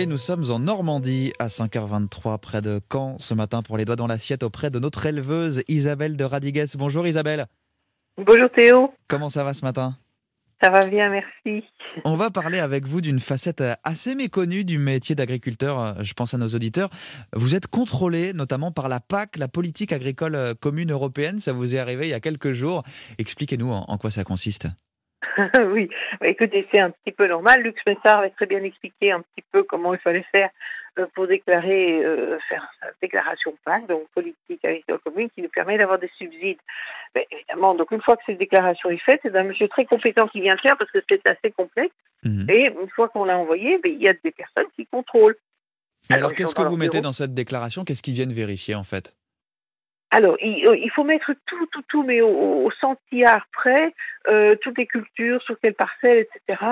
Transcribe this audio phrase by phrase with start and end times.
[0.00, 3.96] Et nous sommes en Normandie à 5h23 près de Caen ce matin pour les doigts
[3.96, 6.74] dans l'assiette auprès de notre éleveuse Isabelle de Radigues.
[6.78, 7.44] Bonjour Isabelle.
[8.16, 8.94] Bonjour Théo.
[9.08, 9.98] Comment ça va ce matin?
[10.62, 11.66] Ça va bien, merci.
[12.06, 16.38] On va parler avec vous d'une facette assez méconnue du métier d'agriculteur, je pense à
[16.38, 16.88] nos auditeurs.
[17.34, 21.40] Vous êtes contrôlé notamment par la PAC, la politique agricole commune européenne.
[21.40, 22.84] Ça vous est arrivé il y a quelques jours.
[23.18, 24.66] Expliquez-nous en quoi ça consiste.
[25.72, 25.88] oui,
[26.22, 27.62] écoutez, c'est un petit peu normal.
[27.62, 30.50] Luc Messard avait très bien expliqué un petit peu comment il fallait faire
[30.98, 35.78] euh, pour déclarer, euh, faire sa déclaration PAC, donc politique agricole commune, qui nous permet
[35.78, 36.58] d'avoir des subsides.
[37.14, 40.26] Mais évidemment, donc une fois que cette déclaration est faite, c'est un monsieur très compétent
[40.28, 41.94] qui vient le faire parce que c'est assez complexe.
[42.24, 42.46] Mhm.
[42.50, 45.36] Et une fois qu'on l'a envoyé, ben, il y a des personnes qui contrôlent.
[46.08, 47.84] alors qu'est-ce que vous mettez dans cette déclaration?
[47.84, 49.14] Qu'est-ce qu'ils viennent vérifier en fait?
[50.12, 53.94] Alors, euh, il, faut mettre tout, tout, mais au, centillard près,
[54.28, 56.62] euh, toutes les cultures, sur quelle parcelle, etc.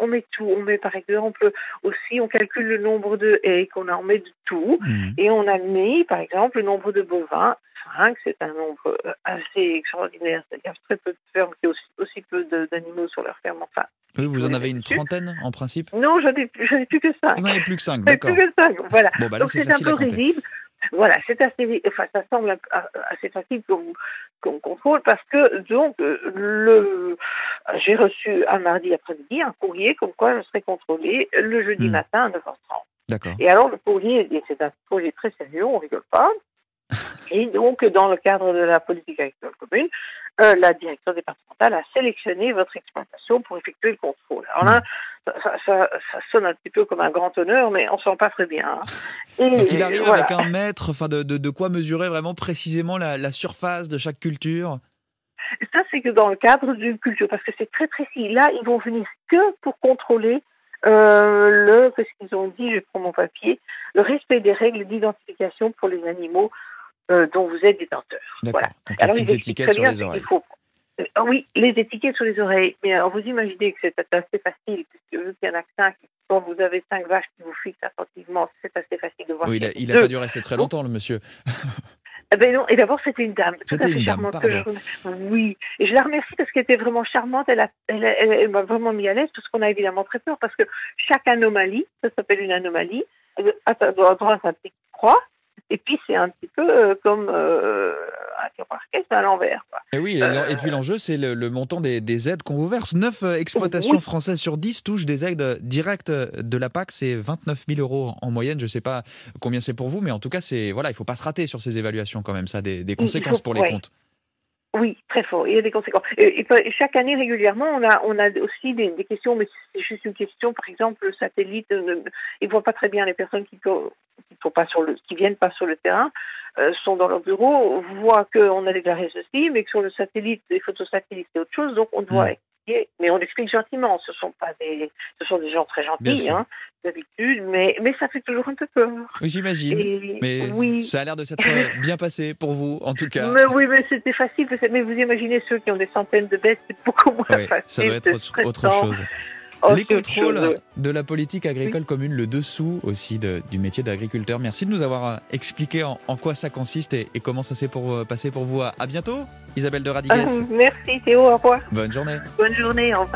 [0.00, 0.44] On, met tout.
[0.44, 1.50] On met, par exemple,
[1.82, 4.78] aussi, on calcule le nombre de haies qu'on a, on met de tout.
[4.82, 5.14] Mhm.
[5.18, 7.56] Et on a mis, par exemple, le nombre de bovins.
[7.96, 10.42] 5, c'est un nombre euh, assez extraordinaire.
[10.48, 13.58] C'est-à-dire très peu de fermes, qui aussi, aussi peu d'animaux sur leur ferme.
[13.62, 13.86] Enfin,
[14.18, 15.92] oui, vous en avez une trentaine en principe?
[15.92, 17.36] Non, j'en ai, ai, plus que 5.
[17.36, 18.32] Vous n'en avez plus que 5, d'accord.
[18.32, 19.10] plus que 5, voilà.
[19.30, 20.40] Bah Donc c'est un peu risible.
[20.92, 22.56] Voilà, c'est assez, enfin, ça semble
[23.10, 23.62] assez facile
[24.40, 27.16] qu'on contrôle parce que donc le,
[27.84, 31.92] j'ai reçu un mardi après-midi un courrier comme quoi je serais contrôlé le jeudi hmm.
[31.92, 32.56] matin à 9h30.
[33.08, 33.32] D'accord.
[33.38, 36.30] Et alors le courrier, c'est un projet très sérieux, on rigole pas.
[37.30, 39.88] Et donc, dans le cadre de la politique agricole commune,
[40.40, 44.46] euh, la direction départementale a sélectionné votre exploitation pour effectuer le contrôle.
[44.54, 44.80] Alors là,
[45.42, 45.88] ça, ça,
[46.30, 48.80] sonne un petit peu comme un grand honneur, mais on ne sent pas très bien.
[49.38, 49.48] Hein.
[49.56, 53.18] Donc il arrive avec un mètre, enfin de, de, de, quoi mesurer vraiment précisément la,
[53.18, 54.78] la surface de chaque culture?
[55.72, 58.28] Ça, c'est que dans le cadre d'une culture, parce que c'est très précis.
[58.28, 60.42] Là, ils vont venir que pour contrôler
[60.84, 63.60] euh, le, qu'est-ce qu'ils ont dit, je prends mon papier,
[63.94, 66.50] le respect des règles d'identification pour les animaux
[67.10, 68.20] euh, dont vous êtes détenteur.
[68.42, 68.68] Voilà.
[68.88, 70.22] Donc, alors, les étiquettes sur les oreilles.
[70.28, 70.44] Faut...
[71.00, 72.76] Euh, oui, les étiquettes sur les oreilles.
[72.82, 74.84] Mais alors, vous imaginez que c'est assez facile,
[75.16, 75.96] vu qu'il y en a cinq,
[76.28, 79.48] quand vous avez cinq vaches qui vous fixent attentivement, c'est assez facile de voir.
[79.48, 81.20] Oui, il n'a pas dû rester très longtemps, le monsieur.
[82.34, 84.34] Eh ben non, et d'abord c'était une dame, tout à fait charmante.
[85.04, 87.48] Oui, et je la remercie parce qu'elle était vraiment charmante.
[87.48, 90.54] Elle, elle, elle, m'a vraiment mis à l'aise parce qu'on a évidemment très peur parce
[90.56, 90.64] que
[90.96, 93.04] chaque anomalie, ça s'appelle une anomalie,
[93.64, 95.22] a droit à un petit croix
[95.70, 97.92] et puis, c'est un petit peu euh, comme euh,
[99.10, 99.64] à l'envers.
[99.92, 102.94] Et oui, et, euh, puis l'enjeu, c'est le, montant des, aides qu'on vous verse.
[102.94, 106.92] 9 exploitations françaises sur 10 touchent des aides directes de la PAC.
[106.92, 108.58] C'est 29 000 euros en moyenne.
[108.58, 109.02] Je ne sais pas
[109.40, 110.40] combien c'est pour vous, mais en tout cas,
[110.72, 112.46] voilà, il ne faut pas se rater sur ces évaluations quand même.
[112.46, 113.90] Ça a des, conséquences pour les comptes.
[114.78, 115.48] Oui, très fort.
[115.48, 116.02] Il y a des conséquences.
[116.18, 120.14] Et, chaque année, régulièrement, on a, on a aussi des, questions, mais c'est juste une
[120.14, 120.52] question.
[120.52, 122.02] Par exemple, le satellite, euh,
[122.40, 125.36] il ne voit pas très bien les personnes qui qui, pas sur le, qui viennent
[125.36, 126.10] pas sur le terrain,
[126.58, 130.42] euh, sont dans leur bureau, voient qu'on a déclaré ceci, mais que sur le satellite,
[130.50, 131.74] les photos satellites, c'est autre chose.
[131.74, 132.36] Donc, on doit mm
[133.00, 134.00] mais on explique gentiment.
[134.06, 134.90] Ce sont pas des,
[135.20, 136.46] ce sont des gens très gentils, hein,
[136.84, 138.90] d'habitude, mais, mais ça fait toujours un peu peur.
[139.20, 140.18] Oui, j'imagine.
[140.20, 140.84] Mais oui.
[140.84, 141.44] ça a l'air de s'être
[141.80, 143.30] bien passé pour vous, en tout cas.
[143.30, 144.48] Mais oui, mais c'était facile.
[144.70, 147.62] Mais vous imaginez ceux qui ont des centaines de bêtes, c'est beaucoup moins facile.
[147.66, 149.02] Ça doit être autre chose.
[149.62, 154.38] Oh, les contrôles de la politique agricole commune, le dessous aussi du métier d'agriculteur.
[154.38, 157.92] Merci de nous avoir euh, expliqué en, quoi ça consiste et, comment ça s'est pour,
[157.92, 158.62] euh, passé pour vous.
[158.62, 159.20] À, bientôt,
[159.56, 160.12] Isabelle de Radigues.
[160.50, 161.60] merci Théo, au revoir.
[161.72, 162.16] Bonne journée.
[162.38, 163.14] Bonne journée, au revoir.